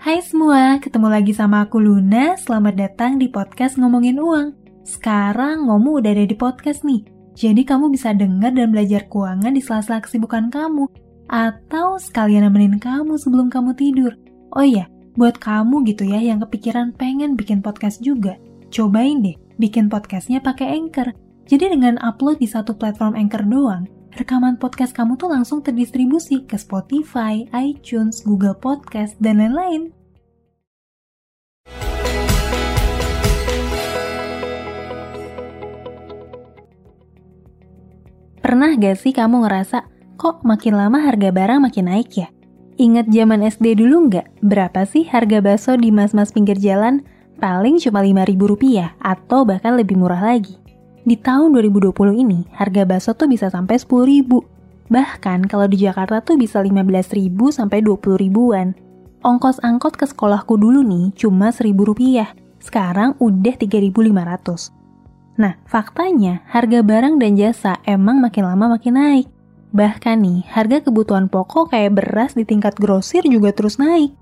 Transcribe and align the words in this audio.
Hai 0.00 0.24
semua, 0.24 0.80
ketemu 0.80 1.12
lagi 1.12 1.36
sama 1.36 1.68
aku 1.68 1.76
Luna. 1.76 2.32
Selamat 2.40 2.72
datang 2.72 3.20
di 3.20 3.28
podcast 3.28 3.76
Ngomongin 3.76 4.16
Uang. 4.16 4.56
Sekarang 4.80 5.68
Ngomu 5.68 6.00
udah 6.00 6.16
ada 6.16 6.24
di 6.24 6.32
podcast 6.32 6.88
nih. 6.88 7.04
Jadi 7.36 7.68
kamu 7.68 7.92
bisa 7.92 8.16
denger 8.16 8.48
dan 8.56 8.72
belajar 8.72 9.04
keuangan 9.12 9.52
di 9.52 9.60
sela-sela 9.60 10.00
kesibukan 10.00 10.48
kamu. 10.48 10.88
Atau 11.28 12.00
sekalian 12.00 12.48
nemenin 12.48 12.80
kamu 12.80 13.20
sebelum 13.20 13.52
kamu 13.52 13.76
tidur. 13.76 14.16
Oh 14.56 14.64
iya, 14.64 14.88
buat 15.20 15.36
kamu 15.36 15.84
gitu 15.92 16.08
ya 16.08 16.16
yang 16.16 16.40
kepikiran 16.48 16.96
pengen 16.96 17.36
bikin 17.36 17.60
podcast 17.60 18.00
juga. 18.00 18.40
Cobain 18.72 19.20
deh, 19.20 19.36
bikin 19.60 19.92
podcastnya 19.92 20.40
pakai 20.40 20.80
Anchor. 20.80 21.12
Jadi 21.44 21.76
dengan 21.76 22.00
upload 22.00 22.40
di 22.40 22.48
satu 22.48 22.72
platform 22.72 23.20
Anchor 23.20 23.44
doang, 23.44 23.84
rekaman 24.14 24.58
podcast 24.58 24.94
kamu 24.94 25.14
tuh 25.14 25.30
langsung 25.30 25.62
terdistribusi 25.62 26.42
ke 26.46 26.58
Spotify, 26.58 27.46
iTunes, 27.54 28.22
Google 28.26 28.58
Podcast, 28.58 29.14
dan 29.22 29.38
lain-lain. 29.38 29.94
Pernah 38.40 38.74
gak 38.74 38.98
sih 38.98 39.14
kamu 39.14 39.46
ngerasa, 39.46 39.86
kok 40.18 40.42
makin 40.42 40.74
lama 40.74 40.98
harga 40.98 41.30
barang 41.30 41.62
makin 41.62 41.86
naik 41.86 42.10
ya? 42.18 42.28
Ingat 42.80 43.12
zaman 43.12 43.44
SD 43.44 43.76
dulu 43.76 44.08
nggak? 44.08 44.40
Berapa 44.40 44.88
sih 44.88 45.04
harga 45.04 45.44
bakso 45.44 45.76
di 45.76 45.92
mas-mas 45.92 46.32
pinggir 46.32 46.56
jalan? 46.56 47.04
Paling 47.40 47.80
cuma 47.80 48.04
Rp5.000 48.04 49.00
atau 49.00 49.48
bahkan 49.48 49.76
lebih 49.76 49.96
murah 49.96 50.20
lagi. 50.20 50.59
Di 51.00 51.16
tahun 51.16 51.56
2020 51.56 51.96
ini, 52.12 52.44
harga 52.52 52.84
bakso 52.84 53.16
tuh 53.16 53.28
bisa 53.30 53.48
sampai 53.48 53.80
10 53.80 54.04
ribu. 54.04 54.44
Bahkan 54.90 55.48
kalau 55.48 55.64
di 55.70 55.80
Jakarta 55.80 56.20
tuh 56.20 56.36
bisa 56.36 56.60
15 56.60 57.16
ribu 57.16 57.48
sampai 57.54 57.80
20 57.80 58.20
ribuan. 58.20 58.76
Ongkos 59.24 59.62
angkot 59.64 59.96
ke 59.96 60.04
sekolahku 60.04 60.60
dulu 60.60 60.84
nih 60.84 61.12
cuma 61.16 61.54
1000 61.54 61.72
rupiah. 61.88 62.34
Sekarang 62.60 63.16
udah 63.16 63.54
3500. 63.56 64.76
Nah, 65.40 65.56
faktanya 65.64 66.44
harga 66.52 66.84
barang 66.84 67.16
dan 67.16 67.32
jasa 67.32 67.80
emang 67.88 68.20
makin 68.20 68.44
lama 68.44 68.76
makin 68.76 69.00
naik. 69.00 69.26
Bahkan 69.72 70.20
nih, 70.20 70.44
harga 70.52 70.84
kebutuhan 70.84 71.32
pokok 71.32 71.72
kayak 71.72 71.96
beras 71.96 72.36
di 72.36 72.44
tingkat 72.44 72.76
grosir 72.76 73.24
juga 73.24 73.54
terus 73.54 73.80
naik. 73.80 74.12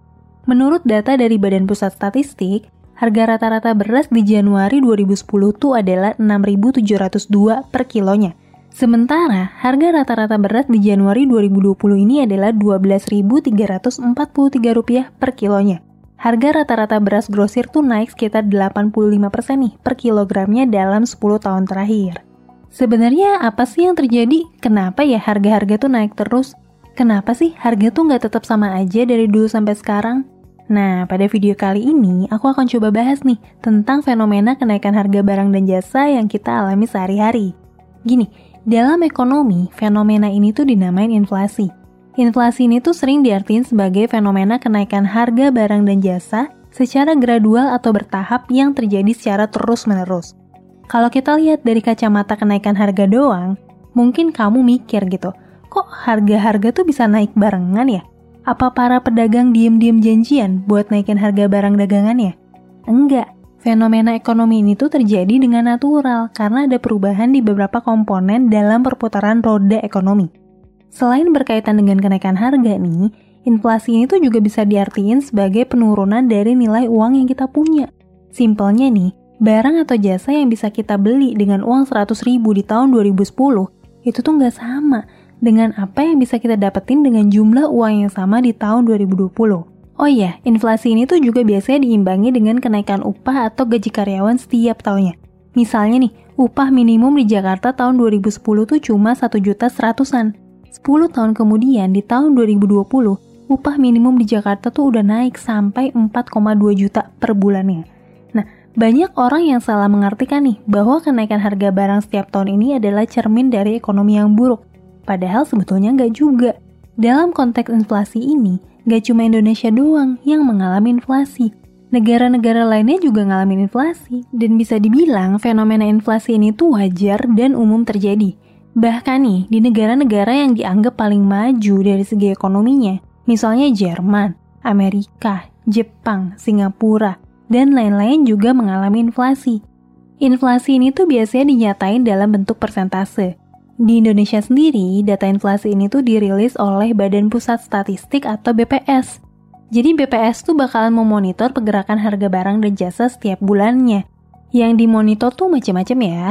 Menurut 0.46 0.84
data 0.86 1.16
dari 1.18 1.40
Badan 1.40 1.66
Pusat 1.66 1.92
Statistik, 1.96 2.70
harga 2.98 3.30
rata-rata 3.30 3.70
beras 3.78 4.10
di 4.10 4.26
Januari 4.26 4.82
2010 4.82 5.22
tuh 5.54 5.78
adalah 5.78 6.18
6.702 6.18 7.70
per 7.70 7.86
kilonya. 7.86 8.34
Sementara, 8.74 9.54
harga 9.62 10.02
rata-rata 10.02 10.34
beras 10.34 10.66
di 10.66 10.82
Januari 10.82 11.22
2020 11.30 11.78
ini 11.94 12.26
adalah 12.26 12.50
Rp12.343 12.50 15.14
per 15.14 15.30
kilonya. 15.38 15.78
Harga 16.18 16.58
rata-rata 16.58 16.98
beras 16.98 17.30
grosir 17.30 17.70
tuh 17.70 17.86
naik 17.86 18.10
sekitar 18.10 18.50
85% 18.50 19.62
nih 19.62 19.78
per 19.78 19.94
kilogramnya 19.94 20.66
dalam 20.66 21.06
10 21.06 21.38
tahun 21.38 21.70
terakhir. 21.70 22.26
Sebenarnya 22.74 23.46
apa 23.46 23.62
sih 23.62 23.86
yang 23.86 23.94
terjadi? 23.94 24.42
Kenapa 24.58 25.06
ya 25.06 25.22
harga-harga 25.22 25.86
tuh 25.86 25.90
naik 25.94 26.18
terus? 26.18 26.58
Kenapa 26.98 27.30
sih 27.38 27.54
harga 27.62 27.94
tuh 27.94 28.10
nggak 28.10 28.26
tetap 28.26 28.42
sama 28.42 28.74
aja 28.74 29.06
dari 29.06 29.30
dulu 29.30 29.46
sampai 29.46 29.78
sekarang? 29.78 30.26
Nah, 30.68 31.08
pada 31.08 31.24
video 31.32 31.56
kali 31.56 31.80
ini 31.80 32.28
aku 32.28 32.52
akan 32.52 32.68
coba 32.68 32.92
bahas 32.92 33.24
nih 33.24 33.40
tentang 33.64 34.04
fenomena 34.04 34.52
kenaikan 34.52 34.92
harga 34.92 35.24
barang 35.24 35.48
dan 35.48 35.64
jasa 35.64 36.12
yang 36.12 36.28
kita 36.28 36.60
alami 36.60 36.84
sehari-hari. 36.84 37.56
Gini, 38.04 38.28
dalam 38.68 39.00
ekonomi, 39.00 39.72
fenomena 39.72 40.28
ini 40.28 40.52
tuh 40.52 40.68
dinamain 40.68 41.08
inflasi. 41.08 41.72
Inflasi 42.20 42.68
ini 42.68 42.84
tuh 42.84 42.92
sering 42.92 43.24
diartiin 43.24 43.64
sebagai 43.64 44.12
fenomena 44.12 44.60
kenaikan 44.60 45.08
harga 45.08 45.48
barang 45.48 45.88
dan 45.88 46.04
jasa 46.04 46.52
secara 46.68 47.16
gradual 47.16 47.72
atau 47.72 47.96
bertahap 47.96 48.44
yang 48.52 48.76
terjadi 48.76 49.16
secara 49.16 49.48
terus-menerus. 49.48 50.36
Kalau 50.84 51.08
kita 51.08 51.40
lihat 51.40 51.64
dari 51.64 51.80
kacamata 51.80 52.36
kenaikan 52.36 52.76
harga 52.76 53.08
doang, 53.08 53.56
mungkin 53.96 54.36
kamu 54.36 54.60
mikir 54.60 55.08
gitu, 55.08 55.32
kok 55.72 55.88
harga-harga 55.88 56.76
tuh 56.76 56.84
bisa 56.84 57.08
naik 57.08 57.32
barengan 57.32 57.88
ya? 57.88 58.04
Apa 58.48 58.72
para 58.72 58.96
pedagang 59.04 59.52
diem-diem 59.52 60.00
janjian 60.00 60.64
buat 60.64 60.88
naikin 60.88 61.20
harga 61.20 61.52
barang 61.52 61.76
dagangannya? 61.76 62.32
Enggak, 62.88 63.28
fenomena 63.60 64.16
ekonomi 64.16 64.64
ini 64.64 64.72
tuh 64.72 64.88
terjadi 64.88 65.36
dengan 65.36 65.68
natural 65.68 66.32
karena 66.32 66.64
ada 66.64 66.80
perubahan 66.80 67.36
di 67.36 67.44
beberapa 67.44 67.84
komponen 67.84 68.48
dalam 68.48 68.80
perputaran 68.80 69.44
roda 69.44 69.84
ekonomi. 69.84 70.32
Selain 70.88 71.28
berkaitan 71.28 71.76
dengan 71.76 72.00
kenaikan 72.00 72.40
harga 72.40 72.80
nih, 72.80 73.12
inflasi 73.44 74.00
ini 74.00 74.08
tuh 74.08 74.24
juga 74.24 74.40
bisa 74.40 74.64
diartiin 74.64 75.20
sebagai 75.20 75.68
penurunan 75.68 76.24
dari 76.24 76.56
nilai 76.56 76.88
uang 76.88 77.20
yang 77.20 77.28
kita 77.28 77.52
punya. 77.52 77.92
Simpelnya 78.32 78.88
nih, 78.88 79.12
barang 79.44 79.84
atau 79.84 80.00
jasa 80.00 80.32
yang 80.32 80.48
bisa 80.48 80.72
kita 80.72 80.96
beli 80.96 81.36
dengan 81.36 81.60
uang 81.60 81.84
100 81.84 82.16
ribu 82.24 82.56
di 82.56 82.64
tahun 82.64 82.96
2010 82.96 83.28
itu 84.08 84.24
tuh 84.24 84.32
nggak 84.40 84.56
sama 84.56 85.04
dengan 85.38 85.74
apa 85.78 86.02
yang 86.02 86.18
bisa 86.18 86.38
kita 86.38 86.58
dapetin 86.58 87.06
dengan 87.06 87.30
jumlah 87.30 87.70
uang 87.70 88.06
yang 88.06 88.12
sama 88.12 88.42
di 88.42 88.54
tahun 88.54 88.86
2020. 88.86 89.30
Oh 89.98 90.06
iya, 90.06 90.38
inflasi 90.46 90.94
ini 90.94 91.10
tuh 91.10 91.18
juga 91.18 91.42
biasanya 91.42 91.82
diimbangi 91.82 92.30
dengan 92.30 92.62
kenaikan 92.62 93.02
upah 93.02 93.50
atau 93.50 93.66
gaji 93.66 93.90
karyawan 93.90 94.38
setiap 94.38 94.78
tahunnya. 94.86 95.18
Misalnya 95.58 96.06
nih, 96.06 96.12
upah 96.38 96.70
minimum 96.70 97.18
di 97.18 97.26
Jakarta 97.26 97.74
tahun 97.74 97.98
2010 97.98 98.38
tuh 98.62 98.78
cuma 98.78 99.18
1 99.18 99.42
juta 99.42 99.66
seratusan. 99.66 100.38
10 100.70 101.10
tahun 101.10 101.34
kemudian 101.34 101.90
di 101.90 102.06
tahun 102.06 102.38
2020, 102.38 102.86
upah 103.50 103.74
minimum 103.80 104.22
di 104.22 104.28
Jakarta 104.28 104.70
tuh 104.70 104.94
udah 104.94 105.02
naik 105.02 105.34
sampai 105.34 105.90
4,2 105.90 106.78
juta 106.78 107.10
per 107.18 107.34
bulannya. 107.34 107.82
Nah, 108.38 108.46
banyak 108.78 109.16
orang 109.18 109.50
yang 109.50 109.58
salah 109.64 109.90
mengartikan 109.90 110.46
nih 110.46 110.62
bahwa 110.68 111.02
kenaikan 111.02 111.42
harga 111.42 111.74
barang 111.74 112.06
setiap 112.06 112.30
tahun 112.30 112.54
ini 112.60 112.78
adalah 112.78 113.02
cermin 113.08 113.50
dari 113.50 113.74
ekonomi 113.74 114.20
yang 114.20 114.38
buruk. 114.38 114.67
Padahal 115.08 115.48
sebetulnya 115.48 115.96
nggak 115.96 116.12
juga. 116.12 116.60
Dalam 117.00 117.32
konteks 117.32 117.72
inflasi 117.72 118.20
ini, 118.20 118.60
nggak 118.84 119.08
cuma 119.08 119.24
Indonesia 119.24 119.72
doang 119.72 120.20
yang 120.28 120.44
mengalami 120.44 121.00
inflasi. 121.00 121.48
Negara-negara 121.88 122.68
lainnya 122.68 123.00
juga 123.00 123.24
ngalamin 123.24 123.64
inflasi, 123.64 124.28
dan 124.36 124.60
bisa 124.60 124.76
dibilang 124.76 125.40
fenomena 125.40 125.88
inflasi 125.88 126.36
ini 126.36 126.52
tuh 126.52 126.76
wajar 126.76 127.24
dan 127.32 127.56
umum 127.56 127.88
terjadi. 127.88 128.36
Bahkan 128.76 129.18
nih, 129.24 129.40
di 129.48 129.58
negara-negara 129.64 130.44
yang 130.44 130.52
dianggap 130.52 131.00
paling 131.00 131.24
maju 131.24 131.76
dari 131.80 132.04
segi 132.04 132.28
ekonominya, 132.28 133.00
misalnya 133.24 133.72
Jerman, 133.72 134.36
Amerika, 134.60 135.48
Jepang, 135.64 136.36
Singapura, 136.36 137.16
dan 137.48 137.72
lain-lain 137.72 138.28
juga 138.28 138.52
mengalami 138.52 139.08
inflasi. 139.08 139.64
Inflasi 140.20 140.76
ini 140.76 140.92
tuh 140.92 141.08
biasanya 141.08 141.48
dinyatain 141.48 142.04
dalam 142.04 142.28
bentuk 142.36 142.60
persentase, 142.60 143.40
di 143.78 144.02
Indonesia 144.02 144.42
sendiri, 144.42 145.06
data 145.06 145.30
inflasi 145.30 145.70
ini 145.70 145.86
tuh 145.86 146.02
dirilis 146.02 146.58
oleh 146.58 146.90
Badan 146.90 147.30
Pusat 147.30 147.62
Statistik 147.62 148.26
atau 148.26 148.50
BPS. 148.50 149.22
Jadi 149.70 149.94
BPS 149.94 150.42
tuh 150.42 150.58
bakalan 150.58 150.90
memonitor 150.90 151.54
pergerakan 151.54 152.02
harga 152.02 152.26
barang 152.26 152.66
dan 152.66 152.72
jasa 152.74 153.06
setiap 153.06 153.38
bulannya. 153.38 154.02
Yang 154.50 154.82
dimonitor 154.82 155.30
tuh 155.30 155.46
macam-macam 155.46 155.98
ya. 156.02 156.28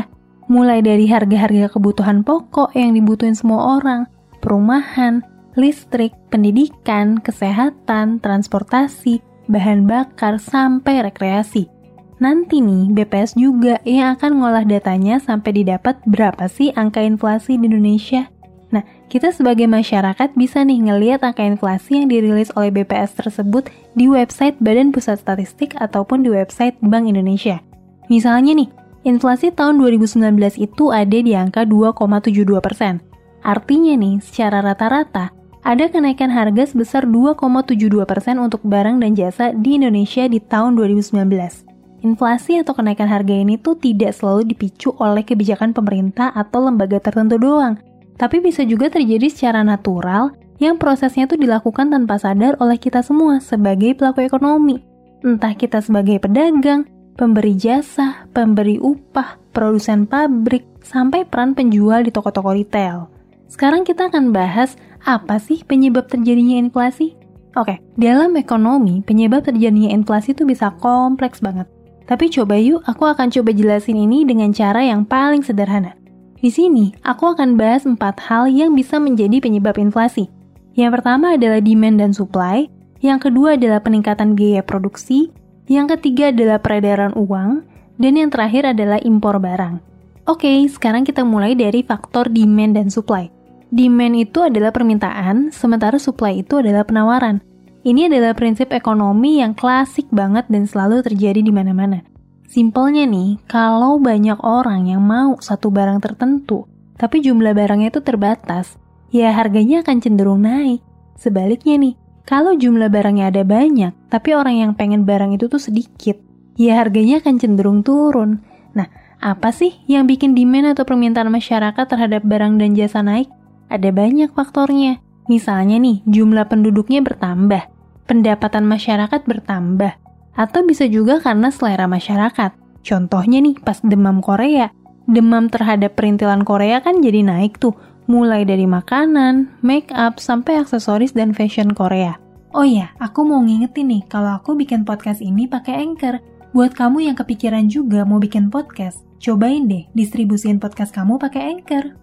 Mulai 0.51 0.83
dari 0.83 1.07
harga-harga 1.07 1.71
kebutuhan 1.71 2.27
pokok 2.27 2.75
yang 2.75 2.91
dibutuhin 2.91 3.35
semua 3.37 3.79
orang, 3.79 4.11
perumahan, 4.43 5.23
listrik, 5.55 6.11
pendidikan, 6.27 7.19
kesehatan, 7.19 8.19
transportasi, 8.19 9.23
bahan 9.47 9.87
bakar, 9.87 10.35
sampai 10.39 11.03
rekreasi. 11.03 11.76
Nanti 12.17 12.65
nih, 12.65 12.89
BPS 12.89 13.37
juga 13.37 13.77
yang 13.85 14.17
akan 14.17 14.41
ngolah 14.41 14.65
datanya 14.65 15.21
sampai 15.21 15.61
didapat 15.61 16.01
berapa 16.09 16.49
sih 16.49 16.73
angka 16.73 17.05
inflasi 17.05 17.61
di 17.61 17.69
Indonesia. 17.69 18.25
Nah, 18.73 18.81
kita 19.07 19.31
sebagai 19.31 19.69
masyarakat 19.69 20.33
bisa 20.33 20.65
nih 20.65 20.81
ngeliat 20.81 21.21
angka 21.21 21.45
inflasi 21.45 22.01
yang 22.01 22.09
dirilis 22.09 22.49
oleh 22.57 22.73
BPS 22.73 23.21
tersebut 23.21 23.69
di 23.93 24.09
website 24.09 24.57
Badan 24.57 24.89
Pusat 24.89 25.23
Statistik 25.23 25.77
ataupun 25.77 26.25
di 26.25 26.33
website 26.33 26.75
Bank 26.81 27.05
Indonesia. 27.05 27.61
Misalnya 28.09 28.65
nih, 28.65 28.69
inflasi 29.05 29.53
tahun 29.53 29.77
2019 29.77 30.57
itu 30.57 30.89
ada 30.89 31.17
di 31.21 31.37
angka 31.37 31.69
2,72 31.69 32.65
persen. 32.65 32.99
Artinya 33.45 33.93
nih, 33.93 34.19
secara 34.25 34.65
rata-rata, 34.65 35.31
ada 35.61 35.85
kenaikan 35.91 36.33
harga 36.33 36.65
sebesar 36.65 37.05
2,72 37.05 38.09
persen 38.09 38.41
untuk 38.41 38.63
barang 38.65 39.03
dan 39.05 39.13
jasa 39.13 39.53
di 39.53 39.77
Indonesia 39.77 40.25
di 40.25 40.39
tahun 40.39 40.79
2019. 40.79 41.66
Inflasi 42.05 42.61
atau 42.61 42.77
kenaikan 42.77 43.09
harga 43.09 43.33
ini 43.33 43.57
tuh 43.57 43.73
tidak 43.77 44.13
selalu 44.13 44.53
dipicu 44.53 44.93
oleh 45.01 45.25
kebijakan 45.25 45.73
pemerintah 45.73 46.29
atau 46.29 46.69
lembaga 46.69 47.01
tertentu 47.01 47.41
doang, 47.41 47.81
tapi 48.21 48.37
bisa 48.37 48.61
juga 48.61 48.89
terjadi 48.93 49.25
secara 49.29 49.65
natural 49.65 50.37
yang 50.61 50.77
prosesnya 50.77 51.25
tuh 51.25 51.37
dilakukan 51.37 51.89
tanpa 51.89 52.17
sadar 52.21 52.57
oleh 52.61 52.77
kita 52.77 53.01
semua 53.01 53.41
sebagai 53.41 53.97
pelaku 53.97 54.25
ekonomi. 54.25 54.81
Entah 55.25 55.53
kita 55.57 55.81
sebagai 55.81 56.21
pedagang, 56.21 56.85
pemberi 57.17 57.57
jasa, 57.57 58.29
pemberi 58.33 58.77
upah, 58.77 59.41
produsen 59.53 60.05
pabrik, 60.05 60.65
sampai 60.85 61.25
peran 61.25 61.57
penjual 61.57 62.05
di 62.05 62.13
toko-toko 62.13 62.53
retail. 62.53 63.09
Sekarang 63.49 63.85
kita 63.85 64.09
akan 64.13 64.33
bahas 64.33 64.77
apa 65.05 65.41
sih 65.41 65.65
penyebab 65.65 66.09
terjadinya 66.09 66.61
inflasi? 66.61 67.17
Oke, 67.57 67.81
dalam 67.97 68.37
ekonomi, 68.37 69.01
penyebab 69.01 69.41
terjadinya 69.41 69.89
inflasi 69.89 70.37
itu 70.37 70.45
bisa 70.45 70.73
kompleks 70.77 71.41
banget. 71.41 71.65
Tapi 72.07 72.31
coba 72.31 72.55
yuk, 72.55 72.81
aku 72.87 73.03
akan 73.03 73.27
coba 73.27 73.51
jelasin 73.51 73.99
ini 73.99 74.23
dengan 74.23 74.55
cara 74.55 74.79
yang 74.79 75.03
paling 75.03 75.43
sederhana. 75.43 75.93
Di 76.39 76.47
sini, 76.47 76.95
aku 77.03 77.35
akan 77.35 77.59
bahas 77.59 77.83
empat 77.83 78.23
hal 78.31 78.47
yang 78.47 78.71
bisa 78.71 78.95
menjadi 78.95 79.43
penyebab 79.43 79.75
inflasi. 79.75 80.31
Yang 80.77 81.01
pertama 81.01 81.35
adalah 81.35 81.59
demand 81.59 81.99
dan 81.99 82.11
supply, 82.15 82.71
yang 83.03 83.19
kedua 83.19 83.59
adalah 83.59 83.83
peningkatan 83.83 84.39
biaya 84.39 84.63
produksi, 84.63 85.33
yang 85.67 85.91
ketiga 85.91 86.31
adalah 86.31 86.63
peredaran 86.63 87.11
uang, 87.17 87.67
dan 87.99 88.13
yang 88.15 88.29
terakhir 88.31 88.71
adalah 88.71 89.01
impor 89.03 89.41
barang. 89.41 89.83
Oke, 90.29 90.63
sekarang 90.69 91.03
kita 91.03 91.27
mulai 91.27 91.57
dari 91.57 91.83
faktor 91.83 92.31
demand 92.31 92.77
dan 92.77 92.87
supply. 92.87 93.27
Demand 93.67 94.15
itu 94.15 94.47
adalah 94.47 94.71
permintaan, 94.71 95.51
sementara 95.51 95.99
supply 95.99 96.39
itu 96.39 96.63
adalah 96.63 96.87
penawaran. 96.87 97.43
Ini 97.87 98.11
adalah 98.11 98.35
prinsip 98.35 98.75
ekonomi 98.75 99.39
yang 99.39 99.55
klasik 99.55 100.11
banget 100.11 100.43
dan 100.51 100.67
selalu 100.67 101.07
terjadi 101.07 101.39
di 101.39 101.55
mana-mana. 101.55 102.03
Simpelnya 102.43 103.07
nih, 103.07 103.39
kalau 103.47 103.95
banyak 103.95 104.43
orang 104.43 104.91
yang 104.91 104.99
mau 104.99 105.39
satu 105.39 105.71
barang 105.71 106.03
tertentu, 106.03 106.67
tapi 106.99 107.23
jumlah 107.23 107.55
barangnya 107.55 107.87
itu 107.95 108.03
terbatas, 108.03 108.75
ya 109.07 109.31
harganya 109.31 109.87
akan 109.87 110.03
cenderung 110.03 110.43
naik. 110.43 110.83
Sebaliknya 111.15 111.79
nih, 111.79 111.95
kalau 112.27 112.59
jumlah 112.59 112.91
barangnya 112.91 113.31
ada 113.31 113.47
banyak, 113.47 113.95
tapi 114.11 114.35
orang 114.35 114.67
yang 114.67 114.71
pengen 114.75 115.07
barang 115.07 115.39
itu 115.39 115.47
tuh 115.47 115.63
sedikit, 115.63 116.19
ya 116.59 116.83
harganya 116.83 117.23
akan 117.23 117.39
cenderung 117.39 117.87
turun. 117.87 118.43
Nah, 118.75 118.91
apa 119.23 119.55
sih 119.55 119.71
yang 119.87 120.11
bikin 120.11 120.35
demand 120.35 120.75
atau 120.75 120.83
permintaan 120.83 121.31
masyarakat 121.31 121.87
terhadap 121.87 122.19
barang 122.27 122.59
dan 122.59 122.75
jasa 122.75 122.99
naik? 122.99 123.31
Ada 123.71 123.95
banyak 123.95 124.35
faktornya. 124.35 124.99
Misalnya 125.31 125.79
nih, 125.79 126.03
jumlah 126.03 126.51
penduduknya 126.51 126.99
bertambah, 127.03 127.76
pendapatan 128.07 128.63
masyarakat 128.63 129.21
bertambah, 129.27 129.93
atau 130.33 130.61
bisa 130.63 130.87
juga 130.87 131.19
karena 131.19 131.51
selera 131.51 131.85
masyarakat. 131.85 132.55
Contohnya 132.81 133.43
nih, 133.43 133.59
pas 133.59 133.77
demam 133.83 134.23
Korea, 134.23 134.71
demam 135.05 135.51
terhadap 135.51 135.99
perintilan 135.99 136.47
Korea 136.47 136.79
kan 136.79 137.03
jadi 137.03 137.21
naik 137.27 137.59
tuh, 137.59 137.75
mulai 138.07 138.47
dari 138.47 138.63
makanan, 138.63 139.59
make 139.59 139.91
up, 139.91 140.17
sampai 140.17 140.63
aksesoris 140.63 141.11
dan 141.11 141.35
fashion 141.35 141.75
Korea. 141.75 142.15
Oh 142.55 142.63
iya, 142.63 142.95
aku 143.03 143.27
mau 143.27 143.43
ngingetin 143.43 143.91
nih 143.91 144.03
kalau 144.07 144.39
aku 144.39 144.55
bikin 144.55 144.87
podcast 144.87 145.19
ini 145.19 145.45
pakai 145.45 145.83
Anchor. 145.83 146.23
Buat 146.55 146.73
kamu 146.73 147.11
yang 147.11 147.15
kepikiran 147.19 147.67
juga 147.67 148.07
mau 148.07 148.23
bikin 148.23 148.47
podcast, 148.47 149.03
cobain 149.19 149.67
deh 149.67 149.83
distribusin 149.93 150.57
podcast 150.57 150.95
kamu 150.95 151.19
pakai 151.19 151.53
Anchor. 151.53 151.93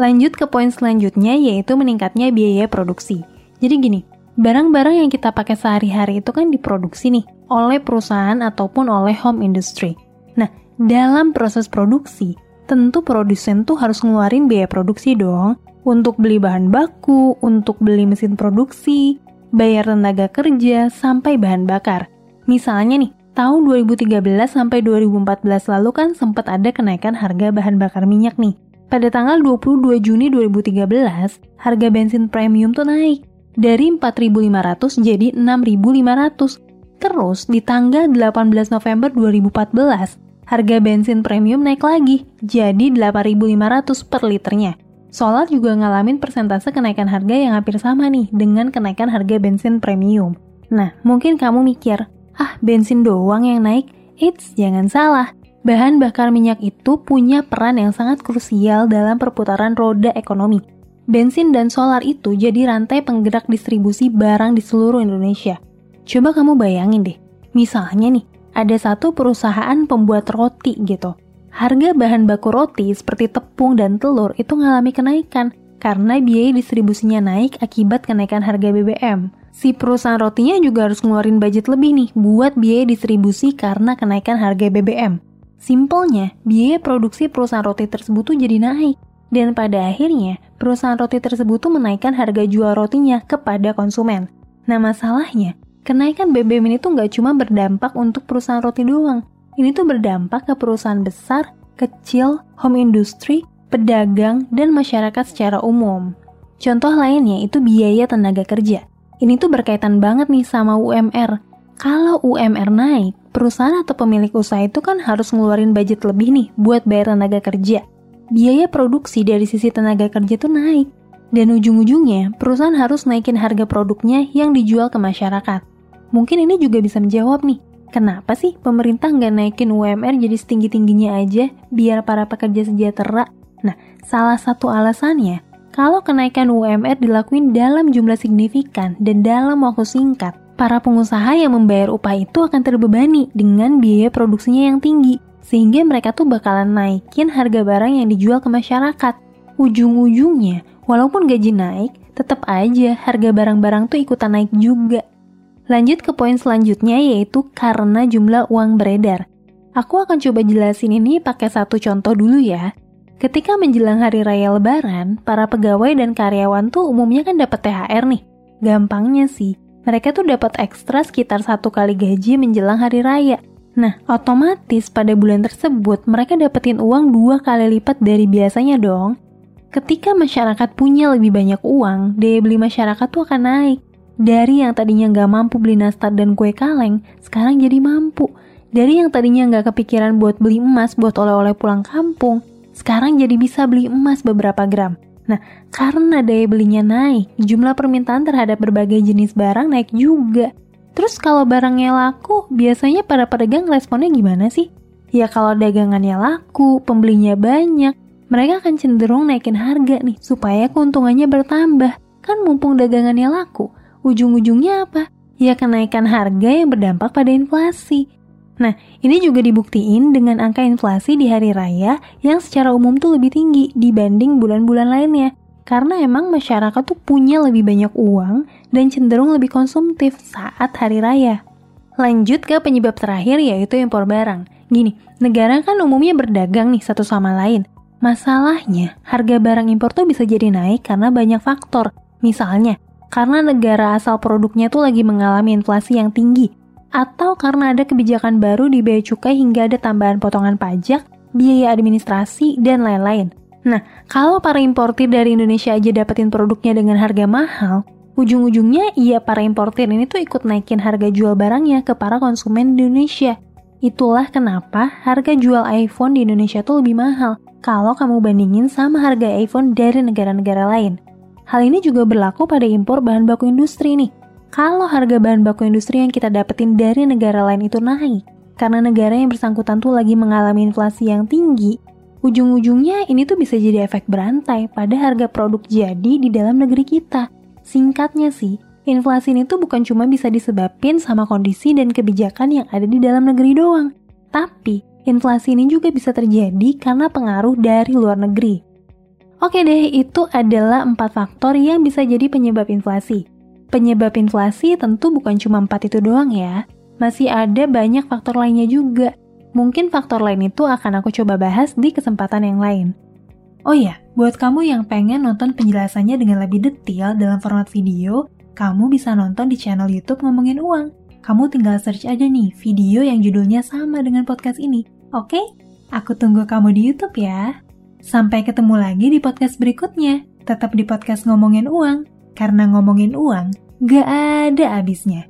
Lanjut 0.00 0.34
ke 0.34 0.48
poin 0.48 0.72
selanjutnya 0.72 1.36
yaitu 1.36 1.76
meningkatnya 1.76 2.32
biaya 2.32 2.64
produksi. 2.64 3.22
Jadi 3.60 3.74
gini, 3.76 4.00
barang-barang 4.38 5.02
yang 5.02 5.10
kita 5.10 5.34
pakai 5.34 5.58
sehari-hari 5.58 6.22
itu 6.22 6.30
kan 6.30 6.54
diproduksi 6.54 7.10
nih 7.10 7.26
oleh 7.50 7.82
perusahaan 7.82 8.38
ataupun 8.38 8.86
oleh 8.86 9.12
home 9.18 9.42
industry. 9.42 9.98
Nah, 10.38 10.46
dalam 10.78 11.34
proses 11.34 11.66
produksi, 11.66 12.38
tentu 12.70 13.02
produsen 13.02 13.66
tuh 13.66 13.74
harus 13.74 13.98
ngeluarin 14.06 14.46
biaya 14.46 14.70
produksi 14.70 15.18
dong 15.18 15.58
untuk 15.82 16.14
beli 16.22 16.38
bahan 16.38 16.70
baku, 16.70 17.34
untuk 17.42 17.82
beli 17.82 18.06
mesin 18.06 18.38
produksi, 18.38 19.18
bayar 19.50 19.90
tenaga 19.90 20.30
kerja, 20.30 20.86
sampai 20.86 21.34
bahan 21.34 21.66
bakar. 21.66 22.06
Misalnya 22.46 23.02
nih, 23.02 23.10
tahun 23.34 23.66
2013 23.66 24.22
sampai 24.54 24.78
2014 24.86 25.66
lalu 25.66 25.90
kan 25.90 26.08
sempat 26.14 26.46
ada 26.46 26.70
kenaikan 26.70 27.18
harga 27.18 27.50
bahan 27.50 27.80
bakar 27.80 28.06
minyak 28.06 28.38
nih. 28.38 28.54
Pada 28.88 29.12
tanggal 29.12 29.42
22 29.44 30.00
Juni 30.00 30.32
2013, 30.32 30.88
harga 31.60 31.86
bensin 31.92 32.24
premium 32.30 32.72
tuh 32.72 32.88
naik 32.88 33.27
dari 33.58 33.90
4.500 33.90 35.02
jadi 35.02 35.34
6.500. 35.34 37.02
Terus 37.02 37.50
di 37.50 37.58
tanggal 37.58 38.06
18 38.06 38.74
November 38.74 39.10
2014, 39.10 40.46
harga 40.46 40.76
bensin 40.78 41.26
premium 41.26 41.66
naik 41.66 41.82
lagi 41.82 42.24
jadi 42.38 42.94
8.500 42.94 44.06
per 44.06 44.22
liternya. 44.22 44.78
Solar 45.10 45.50
juga 45.50 45.74
ngalamin 45.74 46.22
persentase 46.22 46.70
kenaikan 46.70 47.10
harga 47.10 47.34
yang 47.34 47.58
hampir 47.58 47.80
sama 47.82 48.06
nih 48.06 48.30
dengan 48.30 48.70
kenaikan 48.70 49.10
harga 49.10 49.40
bensin 49.42 49.82
premium. 49.82 50.38
Nah, 50.70 50.94
mungkin 51.02 51.40
kamu 51.40 51.64
mikir, 51.64 52.06
ah 52.36 52.52
bensin 52.62 53.02
doang 53.02 53.42
yang 53.48 53.64
naik? 53.64 53.88
Eits, 54.18 54.52
jangan 54.54 54.90
salah. 54.90 55.32
Bahan 55.64 55.98
bakar 55.98 56.30
minyak 56.30 56.60
itu 56.62 57.00
punya 57.02 57.42
peran 57.42 57.80
yang 57.80 57.90
sangat 57.90 58.22
krusial 58.22 58.86
dalam 58.86 59.16
perputaran 59.18 59.74
roda 59.74 60.12
ekonomi 60.14 60.77
bensin 61.08 61.50
dan 61.50 61.72
solar 61.72 62.04
itu 62.04 62.36
jadi 62.36 62.68
rantai 62.68 63.00
penggerak 63.00 63.48
distribusi 63.48 64.12
barang 64.12 64.54
di 64.54 64.62
seluruh 64.62 65.00
Indonesia. 65.00 65.56
Coba 66.04 66.36
kamu 66.36 66.60
bayangin 66.60 67.02
deh, 67.02 67.18
misalnya 67.56 68.12
nih, 68.12 68.24
ada 68.52 68.76
satu 68.76 69.16
perusahaan 69.16 69.88
pembuat 69.88 70.28
roti 70.28 70.76
gitu. 70.84 71.16
Harga 71.48 71.96
bahan 71.96 72.28
baku 72.28 72.52
roti 72.52 72.92
seperti 72.92 73.32
tepung 73.32 73.74
dan 73.80 73.96
telur 73.96 74.36
itu 74.36 74.52
mengalami 74.54 74.92
kenaikan 74.92 75.50
karena 75.80 76.20
biaya 76.20 76.54
distribusinya 76.54 77.24
naik 77.24 77.58
akibat 77.58 78.04
kenaikan 78.04 78.44
harga 78.44 78.68
BBM. 78.70 79.32
Si 79.50 79.74
perusahaan 79.74 80.20
rotinya 80.20 80.54
juga 80.62 80.86
harus 80.86 81.02
ngeluarin 81.02 81.42
budget 81.42 81.66
lebih 81.66 81.90
nih 81.96 82.08
buat 82.14 82.54
biaya 82.54 82.86
distribusi 82.86 83.56
karena 83.56 83.98
kenaikan 83.98 84.38
harga 84.38 84.70
BBM. 84.70 85.18
Simpelnya, 85.58 86.38
biaya 86.46 86.78
produksi 86.78 87.26
perusahaan 87.26 87.66
roti 87.66 87.90
tersebut 87.90 88.22
tuh 88.22 88.36
jadi 88.38 88.62
naik. 88.62 88.94
Dan 89.28 89.52
pada 89.58 89.90
akhirnya, 89.90 90.38
perusahaan 90.58 90.98
roti 90.98 91.22
tersebut 91.22 91.62
tuh 91.62 91.72
menaikkan 91.72 92.12
harga 92.12 92.44
jual 92.44 92.74
rotinya 92.74 93.22
kepada 93.24 93.72
konsumen. 93.72 94.26
Nah 94.66 94.76
masalahnya, 94.82 95.54
kenaikan 95.86 96.34
BBM 96.34 96.74
ini 96.74 96.76
tuh 96.76 96.92
nggak 96.92 97.16
cuma 97.16 97.32
berdampak 97.32 97.94
untuk 97.94 98.26
perusahaan 98.26 98.60
roti 98.60 98.84
doang. 98.84 99.24
Ini 99.56 99.72
tuh 99.72 99.86
berdampak 99.86 100.50
ke 100.50 100.54
perusahaan 100.58 101.00
besar, 101.00 101.54
kecil, 101.78 102.42
home 102.58 102.78
industry, 102.78 103.46
pedagang, 103.70 104.50
dan 104.50 104.74
masyarakat 104.74 105.24
secara 105.24 105.58
umum. 105.62 106.12
Contoh 106.58 106.90
lainnya 106.90 107.38
itu 107.42 107.62
biaya 107.62 108.10
tenaga 108.10 108.42
kerja. 108.42 108.86
Ini 109.18 109.38
tuh 109.38 109.50
berkaitan 109.50 110.02
banget 110.02 110.30
nih 110.30 110.46
sama 110.46 110.78
UMR. 110.78 111.42
Kalau 111.78 112.18
UMR 112.26 112.70
naik, 112.70 113.14
perusahaan 113.30 113.74
atau 113.82 113.94
pemilik 113.94 114.30
usaha 114.34 114.62
itu 114.62 114.82
kan 114.82 114.98
harus 114.98 115.30
ngeluarin 115.30 115.70
budget 115.70 116.02
lebih 116.02 116.34
nih 116.34 116.46
buat 116.58 116.82
bayar 116.82 117.14
tenaga 117.14 117.38
kerja 117.38 117.86
biaya 118.28 118.68
produksi 118.68 119.24
dari 119.24 119.44
sisi 119.48 119.72
tenaga 119.72 120.08
kerja 120.08 120.36
tuh 120.36 120.52
naik. 120.52 120.88
Dan 121.28 121.52
ujung-ujungnya, 121.52 122.32
perusahaan 122.40 122.72
harus 122.72 123.04
naikin 123.04 123.36
harga 123.36 123.68
produknya 123.68 124.24
yang 124.32 124.56
dijual 124.56 124.88
ke 124.88 124.96
masyarakat. 124.96 125.60
Mungkin 126.08 126.48
ini 126.48 126.56
juga 126.56 126.80
bisa 126.80 127.04
menjawab 127.04 127.44
nih, 127.44 127.60
kenapa 127.92 128.32
sih 128.32 128.56
pemerintah 128.56 129.12
nggak 129.12 129.32
naikin 129.36 129.68
UMR 129.68 130.16
jadi 130.16 130.36
setinggi-tingginya 130.40 131.20
aja 131.20 131.52
biar 131.68 132.00
para 132.08 132.24
pekerja 132.24 132.64
sejahtera? 132.72 133.28
Nah, 133.60 133.76
salah 134.08 134.40
satu 134.40 134.72
alasannya, 134.72 135.44
kalau 135.76 136.00
kenaikan 136.00 136.48
UMR 136.48 136.96
dilakuin 136.96 137.52
dalam 137.52 137.92
jumlah 137.92 138.16
signifikan 138.16 138.96
dan 138.96 139.20
dalam 139.20 139.60
waktu 139.68 139.84
singkat, 139.84 140.32
para 140.56 140.80
pengusaha 140.80 141.36
yang 141.36 141.52
membayar 141.52 141.92
upah 141.92 142.24
itu 142.24 142.40
akan 142.40 142.64
terbebani 142.64 143.28
dengan 143.36 143.84
biaya 143.84 144.08
produksinya 144.08 144.72
yang 144.72 144.80
tinggi 144.80 145.20
sehingga 145.48 145.80
mereka 145.80 146.12
tuh 146.12 146.28
bakalan 146.28 146.76
naikin 146.76 147.32
harga 147.32 147.64
barang 147.64 148.04
yang 148.04 148.12
dijual 148.12 148.44
ke 148.44 148.52
masyarakat. 148.52 149.14
Ujung-ujungnya, 149.56 150.62
walaupun 150.84 151.24
gaji 151.24 151.56
naik, 151.56 151.92
tetap 152.12 152.44
aja 152.44 152.92
harga 152.94 153.32
barang-barang 153.32 153.88
tuh 153.88 153.98
ikutan 154.04 154.36
naik 154.36 154.52
juga. 154.52 155.08
Lanjut 155.72 156.04
ke 156.04 156.12
poin 156.12 156.36
selanjutnya 156.36 157.00
yaitu 157.00 157.48
karena 157.56 158.04
jumlah 158.04 158.52
uang 158.52 158.76
beredar. 158.76 159.24
Aku 159.72 160.04
akan 160.04 160.20
coba 160.20 160.44
jelasin 160.44 160.92
ini 160.92 161.20
pakai 161.20 161.48
satu 161.48 161.80
contoh 161.80 162.12
dulu 162.12 162.40
ya. 162.40 162.76
Ketika 163.18 163.58
menjelang 163.58 164.04
hari 164.04 164.22
raya 164.22 164.54
lebaran, 164.54 165.18
para 165.26 165.50
pegawai 165.50 165.90
dan 165.96 166.14
karyawan 166.14 166.70
tuh 166.70 166.86
umumnya 166.86 167.26
kan 167.26 167.34
dapat 167.34 167.66
THR 167.66 168.04
nih. 168.06 168.22
Gampangnya 168.62 169.26
sih, 169.26 169.58
mereka 169.82 170.14
tuh 170.14 170.22
dapat 170.22 170.54
ekstra 170.62 171.02
sekitar 171.02 171.42
satu 171.42 171.70
kali 171.74 171.98
gaji 171.98 172.38
menjelang 172.38 172.78
hari 172.78 173.02
raya. 173.02 173.38
Nah, 173.78 173.94
otomatis 174.10 174.90
pada 174.90 175.14
bulan 175.14 175.46
tersebut 175.46 176.02
mereka 176.10 176.34
dapetin 176.34 176.82
uang 176.82 177.14
dua 177.14 177.38
kali 177.38 177.78
lipat 177.78 178.02
dari 178.02 178.26
biasanya 178.26 178.74
dong. 178.74 179.14
Ketika 179.70 180.18
masyarakat 180.18 180.74
punya 180.74 181.14
lebih 181.14 181.30
banyak 181.30 181.62
uang, 181.62 182.18
daya 182.18 182.42
beli 182.42 182.58
masyarakat 182.58 183.06
tuh 183.06 183.22
akan 183.22 183.40
naik. 183.46 183.78
Dari 184.18 184.66
yang 184.66 184.74
tadinya 184.74 185.06
nggak 185.14 185.30
mampu 185.30 185.62
beli 185.62 185.78
nastar 185.78 186.10
dan 186.10 186.34
kue 186.34 186.50
kaleng, 186.50 187.06
sekarang 187.22 187.62
jadi 187.62 187.78
mampu. 187.78 188.26
Dari 188.74 188.98
yang 188.98 189.14
tadinya 189.14 189.46
nggak 189.46 189.70
kepikiran 189.70 190.18
buat 190.18 190.42
beli 190.42 190.58
emas 190.58 190.98
buat 190.98 191.14
oleh-oleh 191.14 191.54
pulang 191.54 191.86
kampung, 191.86 192.42
sekarang 192.74 193.14
jadi 193.22 193.38
bisa 193.38 193.62
beli 193.70 193.86
emas 193.86 194.26
beberapa 194.26 194.66
gram. 194.66 194.98
Nah, 195.30 195.38
karena 195.70 196.18
daya 196.18 196.50
belinya 196.50 196.82
naik, 196.82 197.30
jumlah 197.38 197.78
permintaan 197.78 198.26
terhadap 198.26 198.58
berbagai 198.58 198.98
jenis 199.06 199.38
barang 199.38 199.70
naik 199.70 199.94
juga. 199.94 200.50
Terus 200.98 201.14
kalau 201.22 201.46
barangnya 201.46 201.94
laku, 201.94 202.50
biasanya 202.50 203.06
para 203.06 203.30
pedagang 203.30 203.70
responnya 203.70 204.10
gimana 204.10 204.50
sih? 204.50 204.66
Ya 205.14 205.30
kalau 205.30 205.54
dagangannya 205.54 206.18
laku, 206.18 206.82
pembelinya 206.82 207.38
banyak, 207.38 207.94
mereka 208.26 208.58
akan 208.66 208.74
cenderung 208.74 209.30
naikin 209.30 209.54
harga 209.54 210.02
nih 210.02 210.18
supaya 210.18 210.66
keuntungannya 210.66 211.30
bertambah. 211.30 212.02
Kan 212.18 212.42
mumpung 212.42 212.74
dagangannya 212.74 213.30
laku, 213.30 213.70
Ujung-ujungnya 214.06 214.86
apa? 214.86 215.10
Ya 215.38 215.54
kenaikan 215.58 216.06
harga 216.06 216.50
yang 216.50 216.70
berdampak 216.70 217.14
pada 217.14 217.30
inflasi. 217.30 218.10
Nah, 218.58 218.74
ini 219.04 219.22
juga 219.22 219.38
dibuktiin 219.38 220.10
dengan 220.10 220.42
angka 220.42 220.66
inflasi 220.66 221.14
di 221.14 221.30
hari 221.30 221.54
raya 221.54 222.02
yang 222.26 222.42
secara 222.42 222.74
umum 222.74 222.98
tuh 222.98 223.14
lebih 223.14 223.30
tinggi 223.30 223.70
dibanding 223.74 224.42
bulan-bulan 224.42 224.90
lainnya. 224.90 225.30
Karena 225.68 226.00
emang 226.00 226.32
masyarakat 226.32 226.80
tuh 226.80 226.96
punya 226.96 227.44
lebih 227.44 227.60
banyak 227.60 227.92
uang 227.92 228.48
dan 228.72 228.88
cenderung 228.88 229.36
lebih 229.36 229.52
konsumtif 229.52 230.16
saat 230.16 230.72
hari 230.80 231.04
raya. 231.04 231.44
Lanjut 232.00 232.40
ke 232.40 232.56
penyebab 232.56 232.96
terakhir 232.96 233.36
yaitu 233.36 233.76
impor 233.76 234.08
barang. 234.08 234.48
Gini, 234.72 234.96
negara 235.20 235.60
kan 235.60 235.76
umumnya 235.84 236.16
berdagang 236.16 236.72
nih 236.72 236.80
satu 236.80 237.04
sama 237.04 237.36
lain. 237.36 237.68
Masalahnya, 238.00 238.96
harga 239.04 239.36
barang 239.36 239.68
impor 239.68 239.92
tuh 239.92 240.08
bisa 240.08 240.24
jadi 240.24 240.48
naik 240.48 240.88
karena 240.88 241.12
banyak 241.12 241.44
faktor. 241.44 241.92
Misalnya, 242.24 242.80
karena 243.12 243.44
negara 243.44 243.92
asal 243.92 244.16
produknya 244.16 244.72
tuh 244.72 244.88
lagi 244.88 245.04
mengalami 245.04 245.52
inflasi 245.52 246.00
yang 246.00 246.08
tinggi 246.08 246.48
atau 246.88 247.36
karena 247.36 247.76
ada 247.76 247.84
kebijakan 247.84 248.40
baru 248.40 248.72
di 248.72 248.80
bea 248.80 249.04
cukai 249.04 249.36
hingga 249.36 249.68
ada 249.68 249.76
tambahan 249.76 250.16
potongan 250.16 250.56
pajak, 250.56 251.04
biaya 251.36 251.76
administrasi, 251.76 252.56
dan 252.56 252.80
lain-lain. 252.80 253.36
Nah, 253.66 253.82
kalau 254.06 254.38
para 254.38 254.62
importir 254.62 255.10
dari 255.10 255.34
Indonesia 255.34 255.74
aja 255.74 255.90
dapetin 255.90 256.30
produknya 256.30 256.78
dengan 256.78 257.00
harga 257.00 257.26
mahal, 257.26 257.82
ujung-ujungnya 258.14 258.94
iya 258.94 259.18
para 259.18 259.42
importir 259.42 259.90
ini 259.90 260.06
tuh 260.06 260.22
ikut 260.22 260.46
naikin 260.46 260.78
harga 260.78 261.10
jual 261.10 261.34
barangnya 261.34 261.82
ke 261.82 261.98
para 261.98 262.22
konsumen 262.22 262.78
di 262.78 262.86
Indonesia. 262.86 263.38
Itulah 263.78 264.30
kenapa 264.30 264.90
harga 265.06 265.38
jual 265.38 265.62
iPhone 265.62 266.18
di 266.18 266.26
Indonesia 266.26 266.66
tuh 266.66 266.82
lebih 266.82 266.98
mahal 266.98 267.38
kalau 267.62 267.94
kamu 267.94 268.22
bandingin 268.22 268.66
sama 268.70 269.02
harga 269.02 269.26
iPhone 269.38 269.74
dari 269.74 270.02
negara-negara 270.02 270.66
lain. 270.66 270.98
Hal 271.46 271.64
ini 271.64 271.78
juga 271.80 272.04
berlaku 272.04 272.44
pada 272.44 272.66
impor 272.66 273.00
bahan 273.00 273.24
baku 273.26 273.48
industri 273.48 273.94
nih. 273.94 274.10
Kalau 274.50 274.88
harga 274.88 275.20
bahan 275.20 275.46
baku 275.46 275.68
industri 275.68 276.00
yang 276.00 276.12
kita 276.12 276.28
dapetin 276.28 276.74
dari 276.74 277.04
negara 277.04 277.44
lain 277.44 277.68
itu 277.68 277.78
naik, 277.78 278.24
karena 278.56 278.82
negara 278.82 279.14
yang 279.14 279.30
bersangkutan 279.30 279.78
tuh 279.78 279.94
lagi 279.94 280.16
mengalami 280.16 280.66
inflasi 280.66 281.12
yang 281.12 281.28
tinggi, 281.28 281.78
ujung-ujungnya 282.22 283.06
ini 283.06 283.22
tuh 283.28 283.38
bisa 283.38 283.54
jadi 283.54 283.86
efek 283.86 284.06
berantai 284.10 284.66
pada 284.72 284.94
harga 284.98 285.26
produk 285.30 285.62
jadi 285.66 286.12
di 286.18 286.28
dalam 286.28 286.58
negeri 286.58 286.82
kita. 286.82 287.30
Singkatnya 287.62 288.32
sih, 288.32 288.56
inflasi 288.88 289.36
ini 289.36 289.44
tuh 289.44 289.60
bukan 289.60 289.84
cuma 289.84 290.08
bisa 290.08 290.32
disebabkan 290.32 290.96
sama 290.98 291.28
kondisi 291.28 291.76
dan 291.76 291.92
kebijakan 291.92 292.48
yang 292.50 292.66
ada 292.72 292.88
di 292.88 292.96
dalam 292.96 293.28
negeri 293.28 293.52
doang, 293.52 293.92
tapi 294.32 294.80
inflasi 295.04 295.52
ini 295.52 295.68
juga 295.68 295.92
bisa 295.92 296.12
terjadi 296.12 296.76
karena 296.80 297.12
pengaruh 297.12 297.56
dari 297.56 297.92
luar 297.92 298.16
negeri. 298.16 298.64
Oke 299.38 299.62
deh, 299.62 299.94
itu 299.94 300.26
adalah 300.34 300.82
empat 300.82 301.14
faktor 301.14 301.54
yang 301.54 301.86
bisa 301.86 302.02
jadi 302.02 302.26
penyebab 302.26 302.66
inflasi. 302.66 303.30
Penyebab 303.70 304.16
inflasi 304.18 304.74
tentu 304.74 305.14
bukan 305.14 305.38
cuma 305.38 305.62
empat 305.62 305.86
itu 305.86 306.02
doang 306.02 306.34
ya. 306.34 306.66
Masih 306.98 307.30
ada 307.30 307.70
banyak 307.70 308.10
faktor 308.10 308.34
lainnya 308.34 308.66
juga. 308.66 309.14
Mungkin 309.56 309.88
faktor 309.88 310.20
lain 310.20 310.48
itu 310.48 310.64
akan 310.68 311.00
aku 311.00 311.12
coba 311.14 311.40
bahas 311.40 311.72
di 311.76 311.92
kesempatan 311.92 312.44
yang 312.44 312.60
lain. 312.60 312.88
Oh 313.66 313.74
iya, 313.74 314.00
buat 314.14 314.38
kamu 314.38 314.64
yang 314.64 314.82
pengen 314.86 315.24
nonton 315.24 315.52
penjelasannya 315.52 316.16
dengan 316.16 316.40
lebih 316.40 316.62
detail 316.62 317.12
dalam 317.18 317.42
format 317.42 317.68
video, 317.68 318.30
kamu 318.54 318.88
bisa 318.88 319.12
nonton 319.12 319.50
di 319.50 319.56
channel 319.58 319.90
YouTube 319.90 320.24
Ngomongin 320.24 320.62
Uang. 320.62 320.94
Kamu 321.20 321.50
tinggal 321.52 321.76
search 321.76 322.08
aja 322.08 322.24
nih 322.24 322.54
video 322.56 323.04
yang 323.04 323.20
judulnya 323.20 323.60
sama 323.60 324.00
dengan 324.00 324.24
podcast 324.24 324.56
ini. 324.62 324.86
Oke? 325.12 325.40
Aku 325.92 326.16
tunggu 326.16 326.44
kamu 326.48 326.72
di 326.72 326.82
YouTube 326.88 327.16
ya. 327.18 327.60
Sampai 328.00 328.46
ketemu 328.46 328.78
lagi 328.78 329.10
di 329.10 329.18
podcast 329.18 329.60
berikutnya. 329.60 330.24
Tetap 330.48 330.72
di 330.72 330.86
podcast 330.86 331.28
Ngomongin 331.28 331.68
Uang. 331.68 332.08
Karena 332.38 332.70
ngomongin 332.70 333.18
uang, 333.18 333.50
gak 333.82 334.06
ada 334.06 334.78
habisnya. 334.78 335.26